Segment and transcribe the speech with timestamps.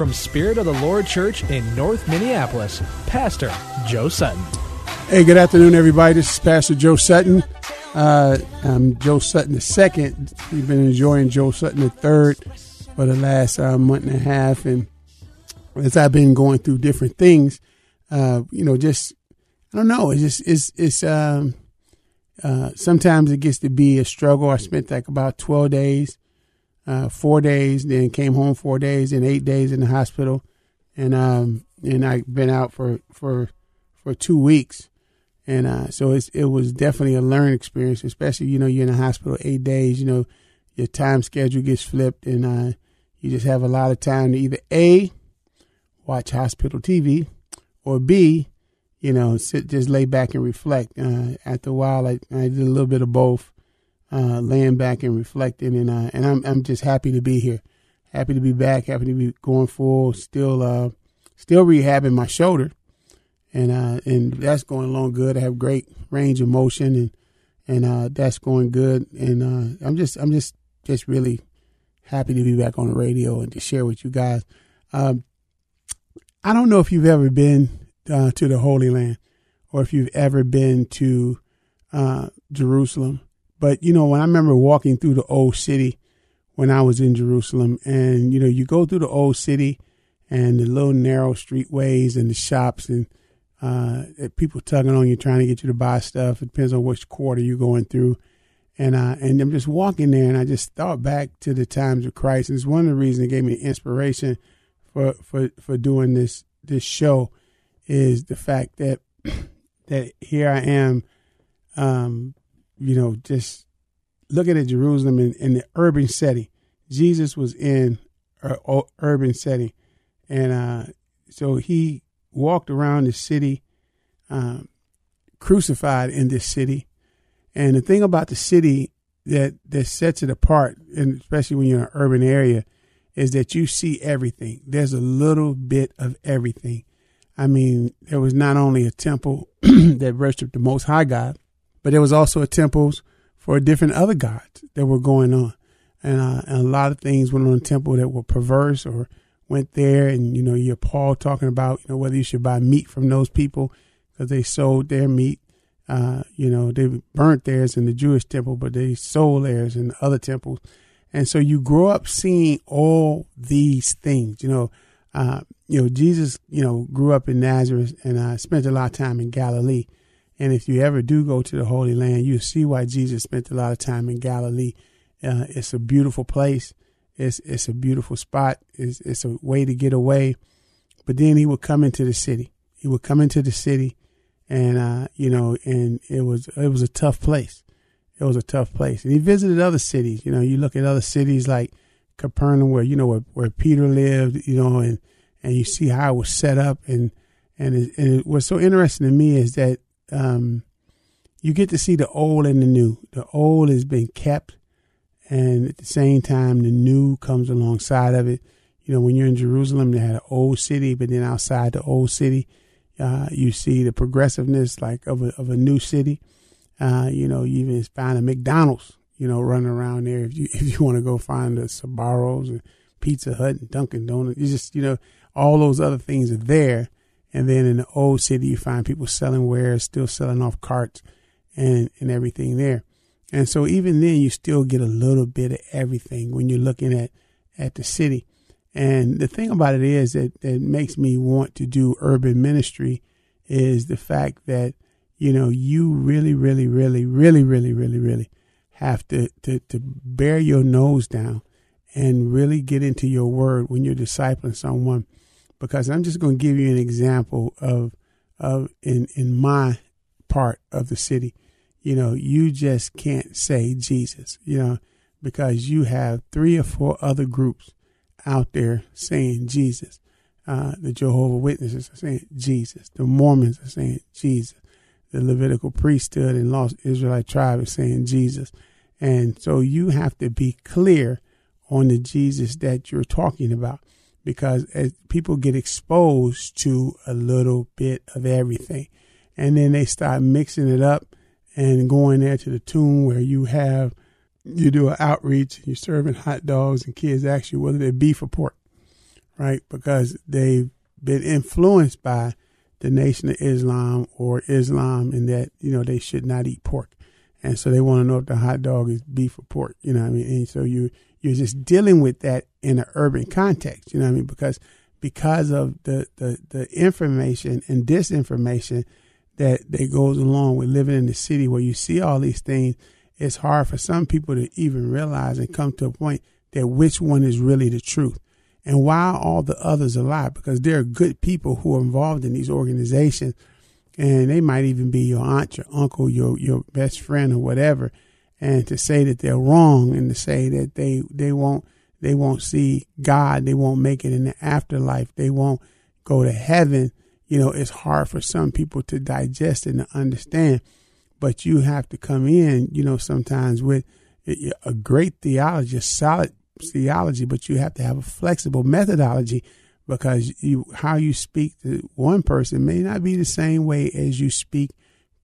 [0.00, 3.52] from Spirit of the Lord Church in North Minneapolis, Pastor
[3.86, 4.42] Joe Sutton.
[5.08, 6.14] Hey, good afternoon, everybody.
[6.14, 7.44] This is Pastor Joe Sutton.
[7.92, 10.32] Uh, I'm Joe Sutton the second.
[10.50, 12.38] We've been enjoying Joe Sutton the third
[12.96, 14.86] for the last uh, month and a half, and
[15.76, 17.60] as I've been going through different things,
[18.10, 19.12] uh, you know, just
[19.74, 20.12] I don't know.
[20.12, 21.52] It's just it's it's um,
[22.42, 24.48] uh, sometimes it gets to be a struggle.
[24.48, 26.16] I spent like about twelve days,
[26.86, 30.42] uh, four days, then came home four days, and eight days in the hospital,
[30.96, 33.50] and um, and I've been out for for
[33.94, 34.88] for two weeks,
[35.46, 38.92] and uh, so it's it was definitely a learning experience, especially you know you're in
[38.92, 40.26] the hospital eight days, you know,
[40.74, 42.76] your time schedule gets flipped, and uh,
[43.20, 45.12] you just have a lot of time to either a
[46.06, 47.26] watch hospital TV,
[47.84, 48.48] or B,
[49.00, 50.98] you know, sit just lay back and reflect.
[50.98, 53.52] Uh, after a while, I, I did a little bit of both,
[54.12, 57.60] uh, laying back and reflecting, and uh, and I'm I'm just happy to be here,
[58.12, 60.90] happy to be back, happy to be going full, still uh,
[61.36, 62.72] still rehabbing my shoulder,
[63.52, 65.36] and uh, and that's going along good.
[65.36, 67.10] I have great range of motion, and
[67.68, 70.54] and uh, that's going good, and uh, I'm just I'm just
[70.84, 71.40] just really
[72.02, 74.44] happy to be back on the radio and to share with you guys.
[74.92, 75.22] Um,
[76.42, 77.68] I don't know if you've ever been
[78.10, 79.18] uh, to the Holy Land
[79.72, 81.38] or if you've ever been to
[81.92, 83.20] uh, Jerusalem,
[83.60, 85.98] but you know, when I remember walking through the old city
[86.54, 89.78] when I was in Jerusalem, and you know, you go through the old city
[90.28, 93.06] and the little narrow streetways and the shops and
[93.62, 94.04] uh,
[94.36, 96.40] people tugging on you, trying to get you to buy stuff.
[96.42, 98.16] It depends on which quarter you're going through.
[98.78, 102.06] And uh, and I'm just walking there, and I just thought back to the times
[102.06, 102.48] of Christ.
[102.48, 104.38] And it's one of the reasons it gave me inspiration
[104.92, 107.30] for for for doing this this show
[107.86, 109.00] is the fact that
[109.88, 111.02] that here I am,
[111.76, 112.34] um,
[112.80, 113.66] you know, just
[114.30, 116.48] looking at Jerusalem in, in the urban setting.
[116.90, 117.98] Jesus was in
[118.42, 119.72] a, a urban setting,
[120.28, 120.84] and uh,
[121.28, 122.02] so he
[122.32, 123.62] walked around the city,
[124.28, 124.68] um,
[125.38, 126.86] crucified in this city.
[127.54, 128.92] And the thing about the city
[129.26, 132.64] that that sets it apart, and especially when you're in an urban area,
[133.14, 134.62] is that you see everything.
[134.66, 136.84] There's a little bit of everything.
[137.36, 141.38] I mean, there was not only a temple that worshiped the Most High God,
[141.82, 143.02] but there was also a temples
[143.36, 145.54] for different other gods that were going on,
[146.02, 149.08] and, uh, and a lot of things went on in temple that were perverse or
[149.48, 150.08] went there.
[150.08, 152.88] And you know, you hear Paul talking about you know whether you should buy meat
[152.88, 153.72] from those people
[154.12, 155.40] because they sold their meat.
[155.88, 159.92] Uh, you know, they burnt theirs in the Jewish temple, but they sold theirs in
[160.00, 160.60] other temples.
[161.12, 164.42] And so you grow up seeing all these things.
[164.42, 164.70] You know,
[165.12, 166.38] uh, you know Jesus.
[166.48, 169.86] You know, grew up in Nazareth and uh, spent a lot of time in Galilee.
[170.40, 173.50] And if you ever do go to the Holy Land, you see why Jesus spent
[173.50, 174.72] a lot of time in Galilee.
[175.22, 176.74] Uh, it's a beautiful place.
[177.16, 178.58] It's it's a beautiful spot.
[178.74, 180.34] It's it's a way to get away.
[181.06, 182.52] But then he would come into the city.
[182.74, 183.96] He would come into the city,
[184.48, 187.62] and uh, you know, and it was it was a tough place
[188.20, 189.04] it was a tough place.
[189.04, 190.26] And he visited other cities.
[190.26, 191.72] You know, you look at other cities like
[192.18, 194.46] Capernaum, where you know where, where Peter lived.
[194.46, 194.98] You know, and
[195.42, 196.78] and you see how it was set up.
[196.86, 197.10] And
[197.58, 199.80] and, it, and it, what's so interesting to me is that
[200.12, 200.62] um,
[201.40, 202.98] you get to see the old and the new.
[203.12, 204.56] The old has been kept,
[205.28, 208.40] and at the same time, the new comes alongside of it.
[208.84, 211.82] You know, when you're in Jerusalem, they had an old city, but then outside the
[211.82, 212.48] old city,
[212.98, 216.20] uh, you see the progressiveness like of a, of a new city.
[216.78, 220.48] Uh, you know, you even find a McDonald's, you know, running around there if you
[220.52, 222.62] if you want to go find the Sbarros and
[223.00, 224.38] Pizza Hut and Dunkin' Donuts.
[224.38, 224.98] You just, you know,
[225.34, 226.88] all those other things are there.
[227.32, 231.02] And then in the old city, you find people selling wares, still selling off carts
[231.56, 232.84] and, and everything there.
[233.32, 236.92] And so even then, you still get a little bit of everything when you're looking
[236.92, 237.10] at,
[237.56, 238.26] at the city.
[238.74, 243.02] And the thing about it is that that makes me want to do urban ministry
[243.46, 244.74] is the fact that
[245.16, 248.30] you know you really, really, really, really, really, really, really
[248.74, 251.42] have to to to bear your nose down
[251.94, 255.04] and really get into your word when you're discipling someone.
[255.60, 257.94] Because I'm just going to give you an example of
[258.40, 259.78] of in in my
[260.28, 261.34] part of the city.
[261.82, 264.38] You know, you just can't say Jesus.
[264.42, 264.78] You know,
[265.22, 267.70] because you have three or four other groups
[268.26, 270.00] out there saying Jesus.
[270.46, 272.88] Uh, the Jehovah Witnesses are saying Jesus.
[272.96, 274.58] The Mormons are saying Jesus.
[275.12, 278.50] The Levitical priesthood and lost Israelite tribe is saying Jesus.
[279.00, 281.20] And so you have to be clear
[281.68, 283.80] on the Jesus that you're talking about
[284.24, 284.66] because
[285.08, 288.88] people get exposed to a little bit of everything
[289.36, 291.16] and then they start mixing it up
[291.56, 293.94] and going there to the tune where you have
[294.44, 297.92] you do an outreach and you're serving hot dogs and kids ask you whether they're
[297.92, 298.56] beef or pork,
[299.38, 299.62] right?
[299.68, 300.70] Because they've
[301.02, 302.34] been influenced by
[302.80, 306.90] the Nation of Islam or Islam in that, you know, they should not eat pork.
[307.42, 309.92] And so they want to know if the hot dog is beef or pork, you
[309.92, 310.26] know what I mean?
[310.26, 310.90] And so you,
[311.20, 314.24] you're just dealing with that in an urban context, you know what I mean?
[314.24, 314.58] Because,
[315.00, 318.84] because of the, the, the information and disinformation
[319.36, 322.76] that, that goes along with living in the city where you see all these things
[323.20, 326.22] it's hard for some people to even realize and come to a point
[326.52, 328.18] that which one is really the truth
[328.64, 332.24] and why all the others are lie because there are good people who are involved
[332.24, 333.34] in these organizations
[333.98, 337.92] and they might even be your aunt your uncle your your best friend or whatever
[338.40, 341.64] and to say that they're wrong and to say that they they won't
[342.00, 345.60] they won't see god they won't make it in the afterlife they won't
[346.04, 346.90] go to heaven
[347.26, 350.60] you know it's hard for some people to digest and to understand
[351.20, 353.84] but you have to come in, you know, sometimes with
[354.64, 359.44] a great theology, a solid theology, but you have to have a flexible methodology
[359.86, 364.18] because you how you speak to one person may not be the same way as
[364.18, 364.70] you speak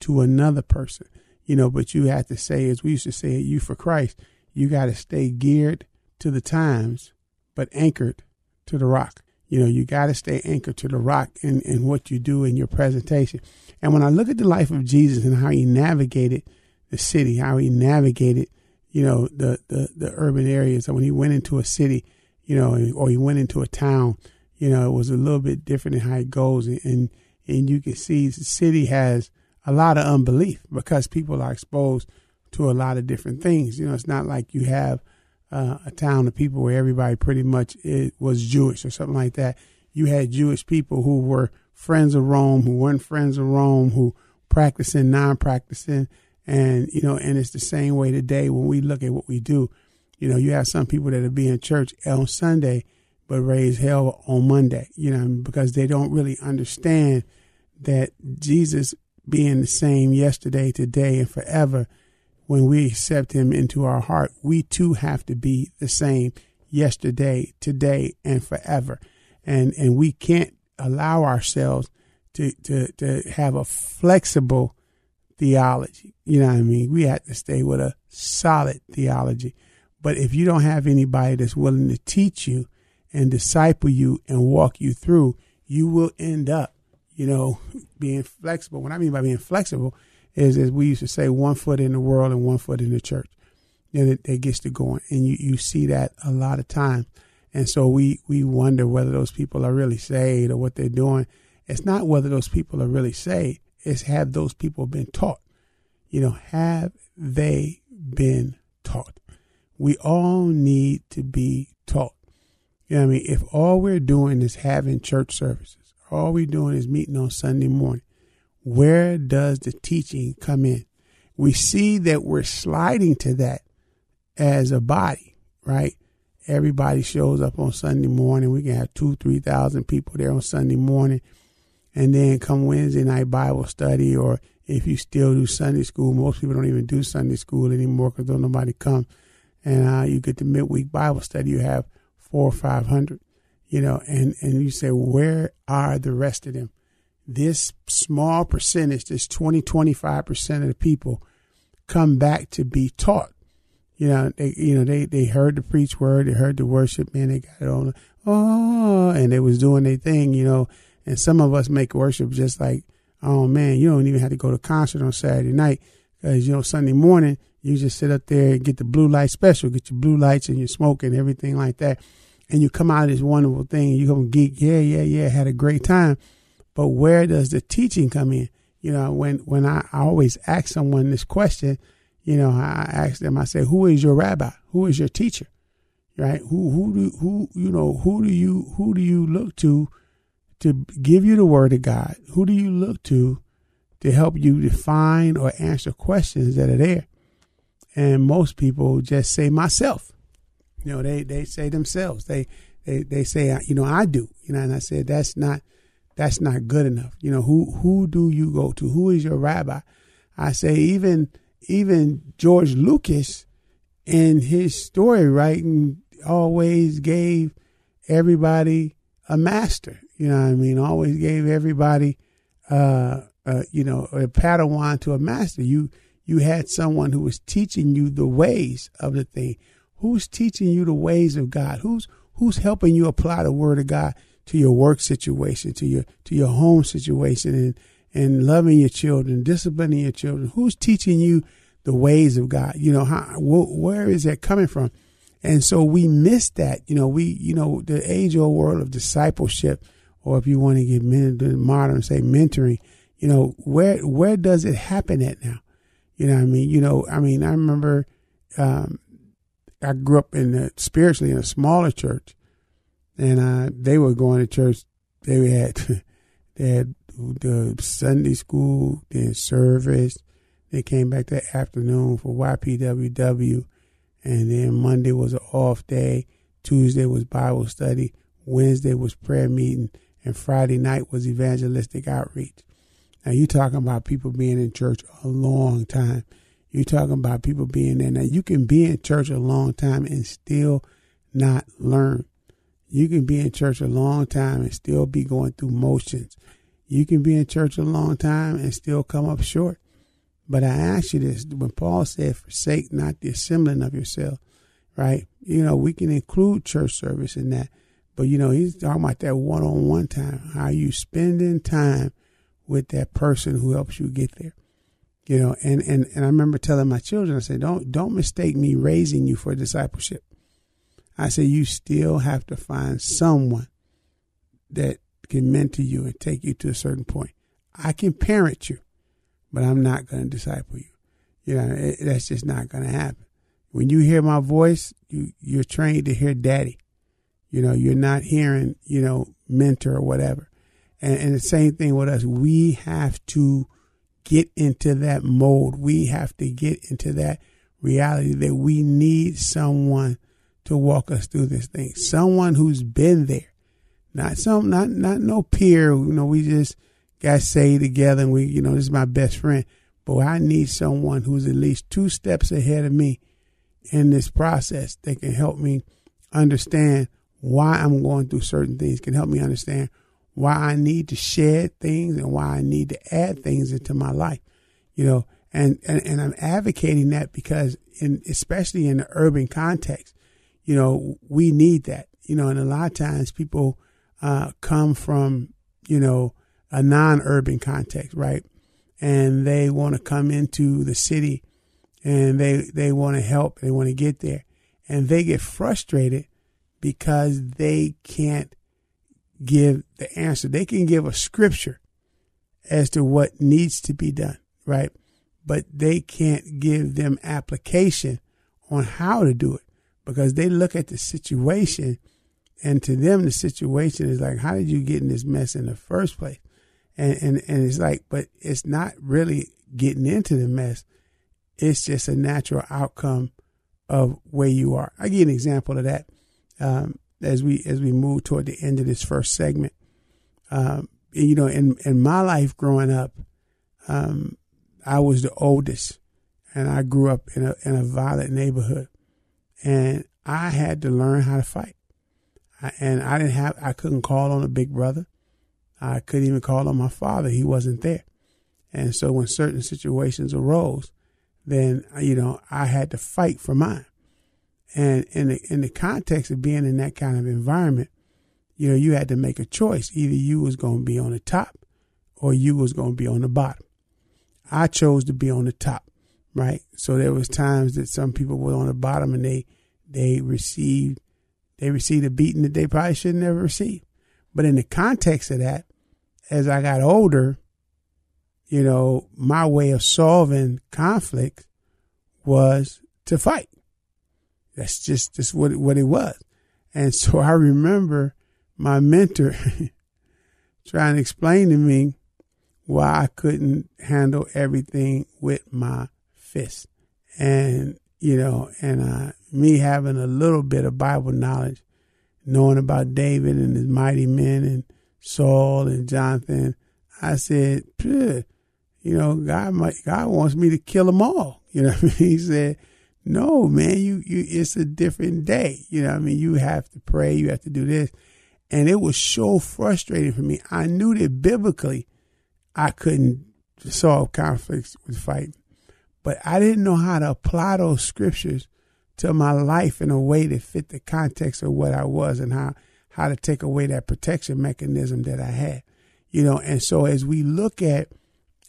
[0.01, 1.07] to another person.
[1.47, 4.19] You know, but you have to say, as we used to say Youth for Christ,
[4.53, 5.87] you got to stay geared
[6.19, 7.13] to the times,
[7.55, 8.23] but anchored
[8.67, 9.23] to the rock.
[9.49, 12.45] You know, you got to stay anchored to the rock in, in what you do
[12.45, 13.41] in your presentation.
[13.81, 16.43] And when I look at the life of Jesus and how he navigated
[16.91, 18.49] the city, how he navigated,
[18.91, 22.05] you know, the, the, the urban areas, when he went into a city,
[22.45, 24.17] you know, or he went into a town,
[24.57, 26.67] you know, it was a little bit different in how it goes.
[26.67, 27.11] And,
[27.47, 29.31] and you can see the city has
[29.67, 32.09] a lot of unbelief because people are exposed
[32.53, 33.79] to a lot of different things.
[33.79, 35.03] You know, it's not like you have
[35.51, 39.35] uh, a town of people where everybody pretty much it was Jewish or something like
[39.35, 39.59] that.
[39.93, 44.15] You had Jewish people who were friends of Rome, who weren't friends of Rome, who
[44.49, 46.09] practicing, non-practicing,
[46.47, 49.41] and you know, and it's the same way today when we look at what we
[49.41, 49.71] do.
[50.19, 52.85] You know, you have some people that will be in church on Sunday,
[53.29, 54.89] but raise hell on Monday.
[54.95, 57.25] You know, because they don't really understand
[57.81, 58.95] that Jesus
[59.29, 61.87] being the same yesterday, today, and forever.
[62.47, 66.33] When we accept Him into our heart, we too have to be the same
[66.71, 69.01] yesterday, today, and forever.
[69.45, 71.91] And and we can't allow ourselves
[72.35, 74.77] to, to, to have a flexible
[75.39, 76.15] theology.
[76.25, 76.93] You know what I mean?
[76.93, 79.55] We have to stay with a solid theology.
[80.03, 82.67] But if you don't have anybody that's willing to teach you
[83.13, 85.37] and disciple you and walk you through,
[85.67, 86.76] you will end up,
[87.17, 87.59] you know,
[87.99, 88.83] being flexible.
[88.83, 89.95] What I mean by being flexible
[90.35, 92.91] is, as we used to say, one foot in the world and one foot in
[92.91, 93.29] the church.
[93.93, 95.01] And it, it gets to going.
[95.09, 97.07] And you, you see that a lot of times.
[97.55, 101.27] And so we, we wonder whether those people are really saved or what they're doing.
[101.67, 103.61] It's not whether those people are really saved.
[103.81, 105.41] It's have those people been taught.
[106.11, 109.19] You know, have they been taught?
[109.79, 112.15] We all need to be taught.
[112.89, 113.23] You know I mean?
[113.25, 117.69] If all we're doing is having church services, all we're doing is meeting on Sunday
[117.69, 118.03] morning,
[118.63, 120.87] where does the teaching come in?
[121.37, 123.63] We see that we're sliding to that
[124.37, 125.97] as a body, right?
[126.49, 128.51] everybody shows up on Sunday morning.
[128.51, 131.21] We can have two, three thousand people there on Sunday morning,
[131.95, 136.41] and then come Wednesday night Bible study, or if you still do Sunday school, most
[136.41, 139.07] people don't even do Sunday school anymore because don't nobody come.
[139.65, 141.87] And uh, you get the midweek Bible study, you have
[142.19, 143.21] four or five hundred,
[143.69, 146.71] you know, and and you say, where are the rest of them?
[147.27, 151.23] This small percentage, this 20, 25 percent of the people,
[151.87, 153.31] come back to be taught
[153.97, 157.15] you know, they you know they they heard the preach word, they heard the worship,
[157.15, 157.95] man, they got it on,
[158.27, 160.69] oh, and they was doing their thing, you know.
[161.07, 162.85] And some of us make worship just like,
[163.23, 165.81] oh man, you don't even have to go to concert on Saturday night
[166.21, 169.31] because you know Sunday morning you just sit up there and get the blue light
[169.31, 171.99] special, get your blue lights and your smoke and everything like that.
[172.49, 175.47] And you come out of this wonderful thing, you come geek, yeah, yeah, yeah, had
[175.47, 176.17] a great time.
[176.75, 178.49] But where does the teaching come in?
[178.81, 181.79] You know, when when I, I always ask someone this question,
[182.23, 184.51] you know, I ask them, I say, who is your rabbi?
[184.69, 185.47] Who is your teacher?
[186.17, 186.41] Right?
[186.41, 189.89] Who who do who you know who do you who do you look to
[190.61, 190.73] to
[191.03, 192.17] give you the word of God?
[192.33, 193.41] Who do you look to
[194.01, 197.07] to help you define or answer questions that are there?
[197.95, 200.13] And most people just say myself.
[200.87, 202.27] You know, they they say themselves.
[202.27, 202.47] They
[202.85, 204.29] they they say you know I do.
[204.45, 205.61] You know, and I said that's not
[206.15, 207.13] that's not good enough.
[207.21, 208.89] You know, who who do you go to?
[208.89, 209.81] Who is your rabbi?
[210.39, 211.29] I say even
[211.63, 213.47] even George Lucas
[214.05, 217.53] in his story writing always gave
[218.07, 218.95] everybody
[219.29, 219.99] a master.
[220.19, 220.79] You know what I mean?
[220.79, 222.17] Always gave everybody
[222.71, 225.63] uh, uh you know, a Padawan to a master.
[225.63, 225.91] You
[226.27, 229.57] you had someone who was teaching you the ways of the thing.
[229.99, 231.81] Who's teaching you the ways of God?
[231.81, 234.15] Who's who's helping you apply the word of God
[234.47, 237.81] to your work situation, to your to your home situation, and
[238.15, 240.53] and loving your children, disciplining your children.
[240.55, 241.43] Who's teaching you
[241.85, 242.75] the ways of God?
[242.77, 244.91] You know, how, wh- where is that coming from?
[245.43, 246.81] And so we miss that.
[246.87, 249.85] You know, we you know the age old world of discipleship,
[250.23, 252.79] or if you want to get modern, say mentoring.
[253.19, 255.61] You know, where where does it happen at now?
[256.17, 258.07] You know, I mean, you know, I mean, I remember
[258.57, 258.99] um,
[259.87, 262.35] I grew up in a, spiritually in a smaller church,
[263.17, 264.85] and uh, they were going to church.
[265.23, 265.77] They had
[266.57, 270.19] they had the Sunday school, then service.
[270.73, 273.65] They came back that afternoon for YPWW,
[274.25, 276.27] and then Monday was an off day.
[276.65, 278.13] Tuesday was Bible study.
[278.45, 279.91] Wednesday was prayer meeting,
[280.25, 282.59] and Friday night was evangelistic outreach.
[283.25, 286.25] Now you talking about people being in church a long time.
[286.77, 288.11] You talking about people being there.
[288.11, 290.85] Now you can be in church a long time and still
[291.33, 292.27] not learn.
[292.91, 296.37] You can be in church a long time and still be going through motions.
[296.87, 299.79] You can be in church a long time and still come up short.
[300.51, 304.39] But I ask you this when Paul said, forsake not the assembling of yourself,
[304.97, 305.27] right?
[305.41, 307.71] You know, we can include church service in that.
[308.17, 312.13] But, you know, he's talking about that one on one time, how you spending time
[312.67, 314.55] with that person who helps you get there.
[315.27, 318.57] You know, and, and, and I remember telling my children, I said, don't, don't mistake
[318.57, 320.23] me raising you for discipleship.
[321.19, 323.67] I said, you still have to find someone
[324.71, 327.33] that can mentor you and take you to a certain point.
[327.75, 328.79] I can parent you,
[329.53, 330.91] but I'm not going to disciple you.
[331.45, 333.25] You know, it, that's just not going to happen.
[333.71, 336.79] When you hear my voice, you you're trained to hear daddy.
[337.51, 340.51] You know, you're not hearing, you know, mentor or whatever.
[341.01, 342.25] And, and the same thing with us.
[342.25, 343.67] We have to
[344.27, 345.77] get into that mode.
[345.77, 347.41] We have to get into that
[347.81, 350.19] reality that we need someone
[350.65, 351.95] to walk us through this thing.
[351.95, 353.53] Someone who's been there,
[354.13, 355.93] not some, not not no peer.
[355.95, 356.77] You know, we just
[357.21, 359.65] got saved together, and we, you know, this is my best friend.
[360.05, 363.21] But I need someone who's at least two steps ahead of me
[363.93, 365.83] in this process that can help me
[366.33, 367.09] understand
[367.41, 369.01] why I'm going through certain things.
[369.01, 369.89] Can help me understand
[370.37, 374.11] why I need to shed things and why I need to add things into my
[374.11, 374.41] life.
[374.95, 380.15] You know, and, and, and I'm advocating that because in especially in the urban context,
[380.65, 382.09] you know, we need that.
[382.23, 383.79] You know, and a lot of times people
[384.21, 385.55] uh, come from,
[385.89, 386.35] you know,
[386.71, 388.45] a non-urban context, right?
[389.01, 391.43] And they want to come into the city
[392.05, 394.45] and they they want to help, they want to get there.
[394.87, 396.27] And they get frustrated
[396.83, 398.55] because they can't
[399.45, 400.49] give the answer.
[400.49, 401.81] They can give a scripture
[402.71, 404.91] as to what needs to be done, right?
[405.45, 408.21] But they can't give them application
[408.71, 409.63] on how to do it
[410.05, 411.99] because they look at the situation
[412.63, 415.67] and to them the situation is like how did you get in this mess in
[415.67, 416.39] the first place
[416.97, 420.85] and and, and it's like but it's not really getting into the mess
[421.59, 423.31] it's just a natural outcome
[423.89, 426.07] of where you are i give an example of that
[426.59, 429.73] um, as we as we move toward the end of this first segment
[430.51, 433.13] um, you know in in my life growing up
[433.89, 434.37] um,
[434.85, 435.99] i was the oldest
[436.55, 438.89] and i grew up in a in a violent neighborhood
[439.65, 441.77] and I had to learn how to fight.
[442.61, 445.07] I, and I didn't have, I couldn't call on a big brother.
[445.81, 447.29] I couldn't even call on my father.
[447.29, 448.05] He wasn't there.
[448.73, 450.91] And so when certain situations arose,
[451.47, 453.87] then, you know, I had to fight for mine.
[454.77, 457.89] And in the, in the context of being in that kind of environment,
[458.57, 459.91] you know, you had to make a choice.
[459.95, 461.57] Either you was going to be on the top
[462.17, 463.65] or you was going to be on the bottom.
[464.51, 465.91] I chose to be on the top
[466.37, 466.61] right?
[466.77, 469.47] So there was times that some people were on the bottom and they
[469.89, 471.01] they received
[471.59, 473.83] they received a beating that they probably should never receive.
[474.35, 475.65] But in the context of that,
[476.29, 477.39] as I got older,
[478.49, 481.47] you know, my way of solving conflict
[482.27, 483.49] was to fight.
[484.57, 486.19] That's just just what what it was.
[486.75, 488.15] And so I remember
[488.57, 489.35] my mentor
[490.67, 491.95] trying to explain to me
[492.67, 496.67] why I couldn't handle everything with my fist.
[497.19, 501.63] And, you know, and uh, me having a little bit of Bible knowledge,
[502.25, 504.65] knowing about David and his mighty men and
[505.01, 506.57] Saul and Jonathan,
[507.01, 508.25] I said, you
[508.85, 511.43] know, God might, God wants me to kill them all.
[511.57, 511.93] You know I mean?
[511.93, 512.59] He said,
[513.09, 515.61] no, man, you, you, it's a different day.
[515.69, 516.19] You know I mean?
[516.19, 517.15] You have to pray.
[517.15, 517.93] You have to do this.
[518.51, 520.41] And it was so frustrating for me.
[520.51, 521.87] I knew that biblically
[522.57, 523.25] I couldn't
[523.61, 525.37] solve conflicts with fighting,
[526.03, 528.49] but I didn't know how to apply those scriptures
[528.97, 532.33] to my life in a way that fit the context of what I was and
[532.33, 532.55] how,
[532.91, 535.63] how to take away that protection mechanism that I had.
[536.11, 537.89] You know, and so as we look at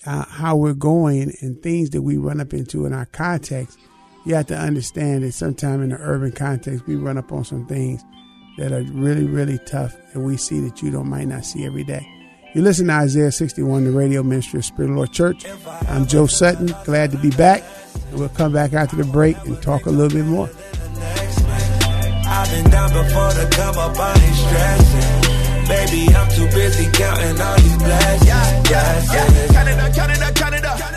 [0.06, 3.78] uh, how we're going and things that we run up into in our context,
[4.28, 7.66] you have to understand that sometimes in the urban context, we run up on some
[7.66, 8.04] things
[8.58, 11.86] that are really, really tough and we see that you don't might not see every
[11.86, 12.06] day.
[12.54, 15.46] You listen to Isaiah 61, the radio ministry of Spirit of Lord Church.
[15.88, 16.74] I'm Joe Sutton.
[16.84, 17.64] Glad to be back.
[18.10, 20.50] And we'll come back after the break and talk a little bit more.
[22.30, 25.68] I've been down before to come up on stressing.
[25.68, 28.28] Baby, I'm too busy counting all these blessings.
[28.28, 29.54] Yeah, yeah, yeah.
[29.54, 30.97] Count it up, count it up, count it up.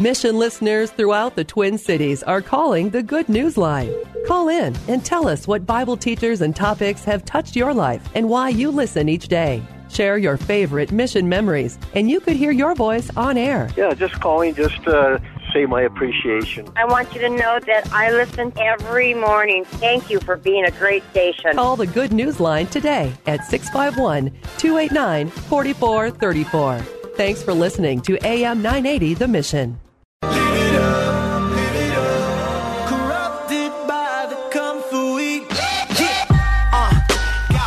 [0.00, 3.94] Mission listeners throughout the Twin Cities are calling the Good News Line.
[4.26, 8.28] Call in and tell us what Bible teachers and topics have touched your life and
[8.28, 9.62] why you listen each day.
[9.88, 13.70] Share your favorite mission memories, and you could hear your voice on air.
[13.76, 16.66] Yeah, just calling just to say my appreciation.
[16.74, 19.64] I want you to know that I listen every morning.
[19.64, 21.54] Thank you for being a great station.
[21.54, 26.93] Call the Good News Line today at 651 289 4434.
[27.16, 29.78] Thanks for listening to AM 980 The Mission.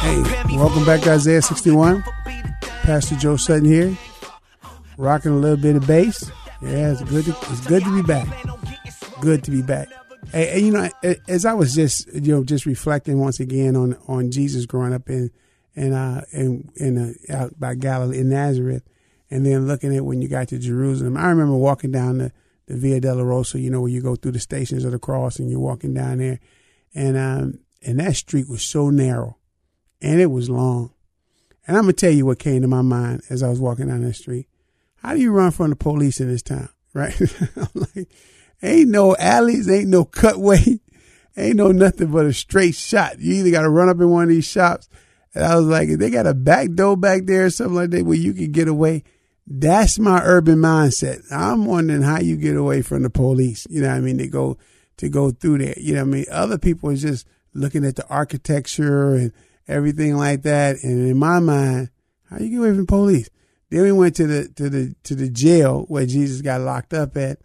[0.07, 0.21] Hey,
[0.57, 2.03] welcome back to Isaiah 61.
[2.83, 3.97] Pastor Joe Sutton here,
[4.97, 6.29] rocking a little bit of bass.
[6.61, 7.25] Yeah, it's good.
[7.25, 8.27] To, it's good to be back.
[9.21, 9.87] Good to be back.
[10.31, 10.89] Hey, you know,
[11.29, 15.09] as I was just you know just reflecting once again on on Jesus growing up
[15.09, 15.31] in
[15.75, 18.83] in uh in in uh, out by Galilee in Nazareth,
[19.29, 21.17] and then looking at when you got to Jerusalem.
[21.17, 22.31] I remember walking down the
[22.67, 25.49] the Via Dolorosa, you know, where you go through the stations of the cross and
[25.49, 26.39] you're walking down there,
[26.93, 29.37] and um and that street was so narrow
[30.01, 30.91] and it was long.
[31.67, 34.01] And I'm gonna tell you what came to my mind as I was walking down
[34.01, 34.47] that street.
[34.97, 37.19] How do you run from the police in this town, right?
[37.73, 38.09] Like,
[38.61, 40.79] ain't no alleys, ain't no cutway,
[41.37, 43.19] ain't no nothing but a straight shot.
[43.19, 44.89] You either got to run up in one of these shops.
[45.35, 48.05] And I was like, they got a back door back there or something like that
[48.05, 49.03] where you can get away,
[49.47, 51.23] that's my urban mindset.
[51.31, 53.65] I'm wondering how you get away from the police.
[53.69, 54.17] You know what I mean?
[54.17, 54.57] To go
[54.97, 55.75] to go through there.
[55.77, 56.25] You know what I mean?
[56.31, 59.31] Other people is just looking at the architecture and
[59.67, 60.83] everything like that.
[60.83, 61.89] And in my mind,
[62.29, 63.29] how you get away from the police?
[63.69, 67.15] Then we went to the to the to the jail where Jesus got locked up
[67.15, 67.39] at,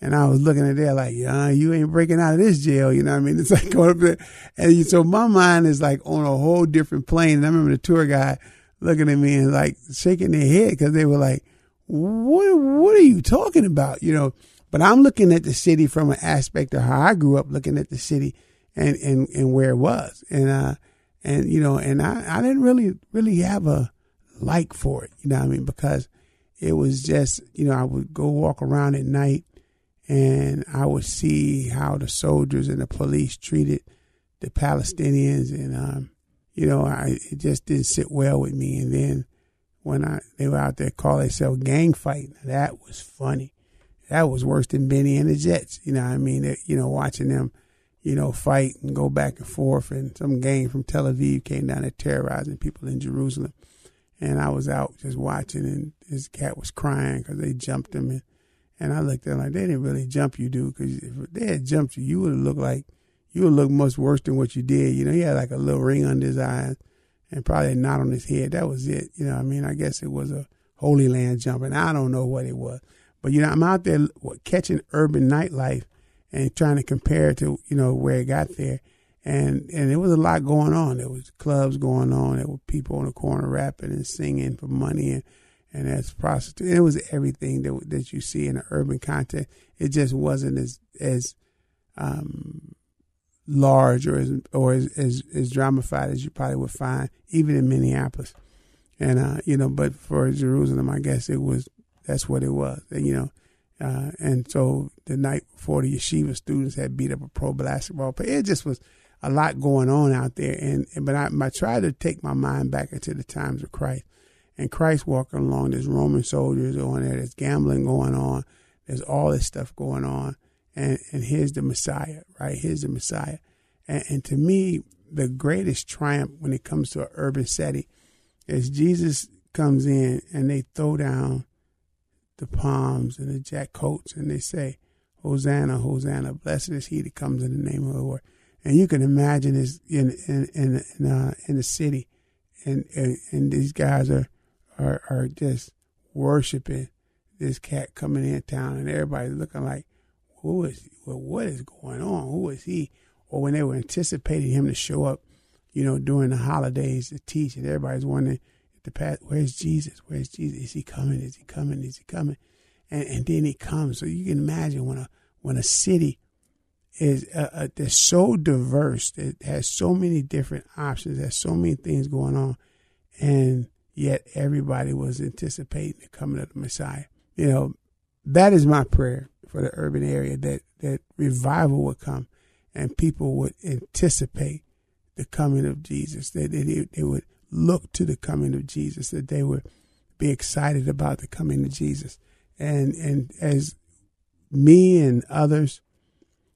[0.00, 2.92] and I was looking at there like, yeah, you ain't breaking out of this jail.
[2.92, 3.38] You know what I mean?
[3.40, 4.16] It's like going up there,
[4.56, 7.38] and so my mind is like on a whole different plane.
[7.38, 8.38] And I remember the tour guide
[8.80, 11.44] looking at me and like shaking their head because they were like,
[11.86, 14.34] "What what are you talking about?" You know.
[14.70, 17.78] But I'm looking at the city from an aspect of how I grew up looking
[17.78, 18.34] at the city
[18.76, 20.74] and and and where it was, and uh
[21.24, 23.92] and you know, and I, I didn't really really have a
[24.40, 25.64] like for it, you know what I mean?
[25.64, 26.08] Because
[26.60, 29.44] it was just, you know, I would go walk around at night
[30.08, 33.82] and I would see how the soldiers and the police treated
[34.40, 36.10] the Palestinians and um,
[36.58, 38.78] you know, I it just didn't sit well with me.
[38.78, 39.24] And then
[39.82, 43.52] when I they were out there calling themselves gang fighting, that was funny.
[44.10, 45.80] That was worse than Benny and the Jets.
[45.84, 46.44] You know I mean?
[46.44, 47.52] It, you know, watching them
[48.02, 49.90] you know, fight and go back and forth.
[49.90, 53.52] And some gang from Tel Aviv came down there terrorizing people in Jerusalem.
[54.20, 58.10] And I was out just watching, and this cat was crying because they jumped him.
[58.10, 58.22] And,
[58.80, 61.46] and I looked at him like, they didn't really jump you, dude, because if they
[61.46, 62.86] had jumped you, you would have looked like
[63.32, 64.94] you look much worse than what you did.
[64.94, 66.76] You know, he had like a little ring under his eyes
[67.30, 68.52] and probably a knot on his head.
[68.52, 69.10] That was it.
[69.14, 71.72] You know, I mean, I guess it was a Holy Land jumping.
[71.72, 72.80] I don't know what it was,
[73.22, 74.06] but you know, I'm out there
[74.44, 75.84] catching urban nightlife
[76.32, 78.80] and trying to compare it to you know where it got there,
[79.24, 80.98] and and there was a lot going on.
[80.98, 82.36] There was clubs going on.
[82.36, 85.22] There were people on the corner rapping and singing for money and
[85.72, 86.72] and as prostitute.
[86.72, 89.48] It was everything that that you see in an urban context.
[89.78, 91.34] It just wasn't as as
[91.96, 92.74] um,
[93.48, 98.34] large or as or as, as as as you probably would find even in Minneapolis.
[99.00, 101.68] And uh, you know, but for Jerusalem, I guess it was
[102.06, 102.82] that's what it was.
[102.90, 103.30] And, you know,
[103.80, 108.12] uh, and so the night before the yeshiva students had beat up a pro basketball
[108.12, 108.38] player.
[108.38, 108.80] It just was
[109.22, 110.56] a lot going on out there.
[110.60, 113.70] And, and but I, I tried to take my mind back into the times of
[113.70, 114.04] Christ.
[114.56, 118.44] And Christ walking along, there's Roman soldiers on there, there's gambling going on,
[118.86, 120.34] there's all this stuff going on.
[120.78, 122.56] And, and here's the Messiah, right?
[122.56, 123.38] Here's the Messiah.
[123.88, 127.86] And, and to me, the greatest triumph when it comes to an urban setting
[128.46, 131.46] is Jesus comes in and they throw down
[132.36, 134.78] the palms and the jack coats and they say,
[135.24, 138.20] Hosanna, Hosanna, blessed is he that comes in the name of the Lord.
[138.62, 142.06] And you can imagine this in in in in, uh, in the city,
[142.64, 144.28] and, and and these guys are
[144.78, 145.70] are are just
[146.12, 146.88] worshiping
[147.38, 149.86] this cat coming in town, and everybody's looking like,
[150.42, 152.24] who is well, what is going on?
[152.24, 152.90] Who is he?
[153.28, 155.20] Or when they were anticipating him to show up,
[155.72, 158.40] you know, during the holidays to teach, and everybody's wondering,
[158.84, 160.00] the past, where's Jesus?
[160.06, 160.64] Where's Jesus?
[160.64, 161.20] Is he coming?
[161.20, 161.84] Is he coming?
[161.84, 162.36] Is he coming?
[162.90, 163.98] And and then he comes.
[163.98, 165.08] So you can imagine when a
[165.40, 166.18] when a city
[166.98, 171.74] is uh, uh, they're so diverse, it has so many different options, has so many
[171.74, 172.56] things going on,
[173.20, 177.04] and yet everybody was anticipating the coming of the Messiah.
[177.36, 177.74] You know,
[178.24, 182.28] that is my prayer for the urban area that that revival would come,
[182.74, 184.62] and people would anticipate
[185.16, 186.30] the coming of Jesus.
[186.30, 189.64] That they, they would look to the coming of Jesus, that they would
[190.18, 192.18] be excited about the coming of Jesus.
[192.58, 193.74] And and as
[194.50, 195.80] me and others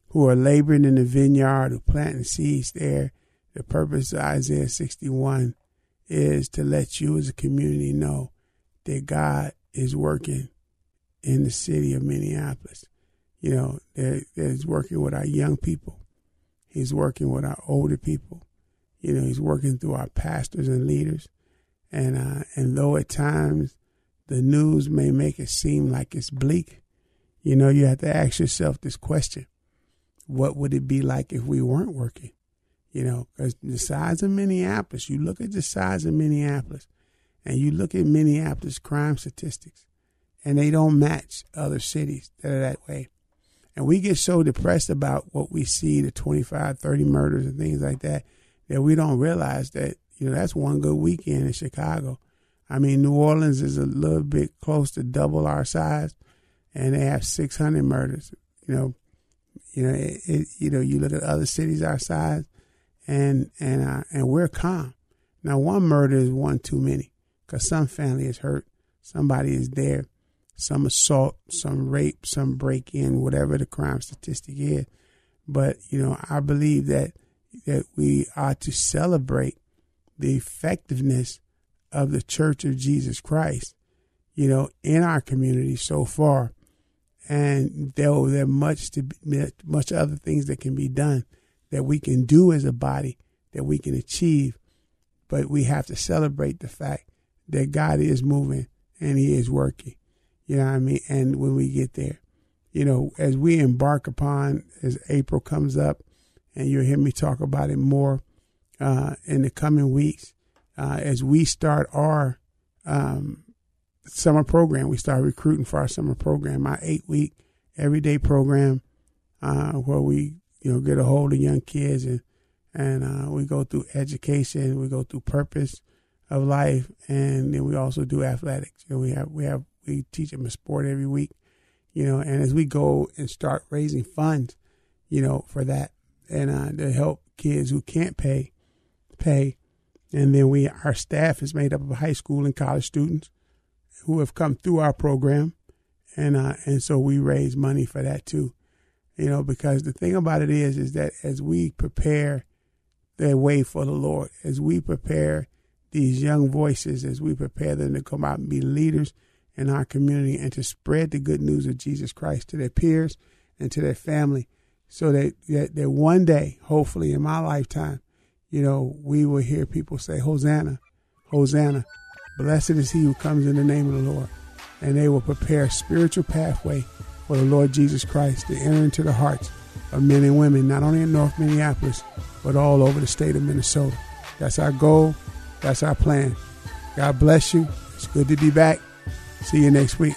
[0.08, 3.12] who are laboring in the vineyard, who planting seeds there,
[3.54, 5.54] the purpose of Isaiah 61
[6.08, 8.32] is to let you as a community know
[8.84, 10.48] that God is working
[11.22, 12.84] in the city of Minneapolis.
[13.40, 15.98] You know, that He's working with our young people.
[16.68, 18.46] He's working with our older people.
[19.00, 21.28] You know, he's working through our pastors and leaders.
[21.90, 23.76] And uh, and though at times
[24.28, 26.80] the news may make it seem like it's bleak,
[27.42, 29.46] you know, you have to ask yourself this question:
[30.26, 32.30] What would it be like if we weren't working?
[32.92, 36.86] You know, because the size of Minneapolis, you look at the size of Minneapolis,
[37.44, 39.84] and you look at Minneapolis crime statistics,
[40.44, 43.08] and they don't match other cities that are that way.
[43.74, 47.80] And we get so depressed about what we see the 25, 30 murders and things
[47.80, 48.24] like that
[48.68, 52.18] that we don't realize that you know that's one good weekend in Chicago.
[52.70, 56.14] I mean, New Orleans is a little bit close to double our size,
[56.74, 58.32] and they have 600 murders.
[58.66, 58.94] You know,
[59.72, 62.44] you know, it, it, you know, you look at other cities our size,
[63.06, 64.94] and and uh, and we're calm.
[65.42, 67.10] Now, one murder is one too many,
[67.46, 68.66] because some family is hurt,
[69.00, 70.04] somebody is there,
[70.56, 74.86] some assault, some rape, some break in, whatever the crime statistic is.
[75.48, 77.12] But you know, I believe that
[77.66, 79.58] that we are to celebrate
[80.18, 81.40] the effectiveness
[81.90, 83.74] of the Church of Jesus Christ,
[84.34, 86.52] you know, in our community so far.
[87.28, 89.16] And there there much to be,
[89.64, 91.24] much other things that can be done
[91.70, 93.18] that we can do as a body
[93.52, 94.58] that we can achieve,
[95.28, 97.10] but we have to celebrate the fact
[97.48, 98.66] that God is moving
[99.00, 99.94] and He is working.
[100.52, 101.00] You know what I mean?
[101.08, 102.20] And when we get there,
[102.72, 106.02] you know, as we embark upon, as April comes up,
[106.54, 108.22] and you'll hear me talk about it more
[108.78, 110.34] uh, in the coming weeks
[110.76, 112.38] uh, as we start our
[112.84, 113.44] um,
[114.04, 114.90] summer program.
[114.90, 117.32] We start recruiting for our summer program, our eight week
[117.78, 118.82] everyday program,
[119.40, 122.20] uh, where we you know get a hold of young kids and
[122.74, 125.80] and uh, we go through education, we go through purpose
[126.28, 128.84] of life, and then we also do athletics.
[128.90, 131.30] Know, we have we have we teach them a sport every week,
[131.92, 134.56] you know, and as we go and start raising funds,
[135.08, 135.92] you know, for that,
[136.28, 138.52] and uh, to help kids who can't pay
[139.18, 139.56] pay.
[140.12, 143.30] And then we our staff is made up of high school and college students
[144.04, 145.54] who have come through our program,
[146.16, 148.54] and uh, and so we raise money for that too.
[149.16, 152.44] You know, because the thing about it is, is that as we prepare
[153.18, 155.48] their way for the Lord, as we prepare
[155.92, 159.12] these young voices, as we prepare them to come out and be leaders
[159.56, 163.16] in our community and to spread the good news of Jesus Christ to their peers
[163.58, 164.48] and to their family,
[164.88, 168.00] so that, that, that one day, hopefully in my lifetime,
[168.50, 170.78] you know, we will hear people say, Hosanna,
[171.26, 171.84] Hosanna.
[172.38, 174.28] Blessed is he who comes in the name of the Lord.
[174.80, 176.84] And they will prepare a spiritual pathway
[177.26, 179.50] for the Lord Jesus Christ to enter into the hearts
[179.92, 182.02] of men and women, not only in North Minneapolis,
[182.42, 183.96] but all over the state of Minnesota.
[184.38, 185.14] That's our goal.
[185.60, 186.36] That's our plan.
[186.96, 187.68] God bless you.
[187.94, 188.80] It's good to be back.
[189.42, 190.16] See you next week.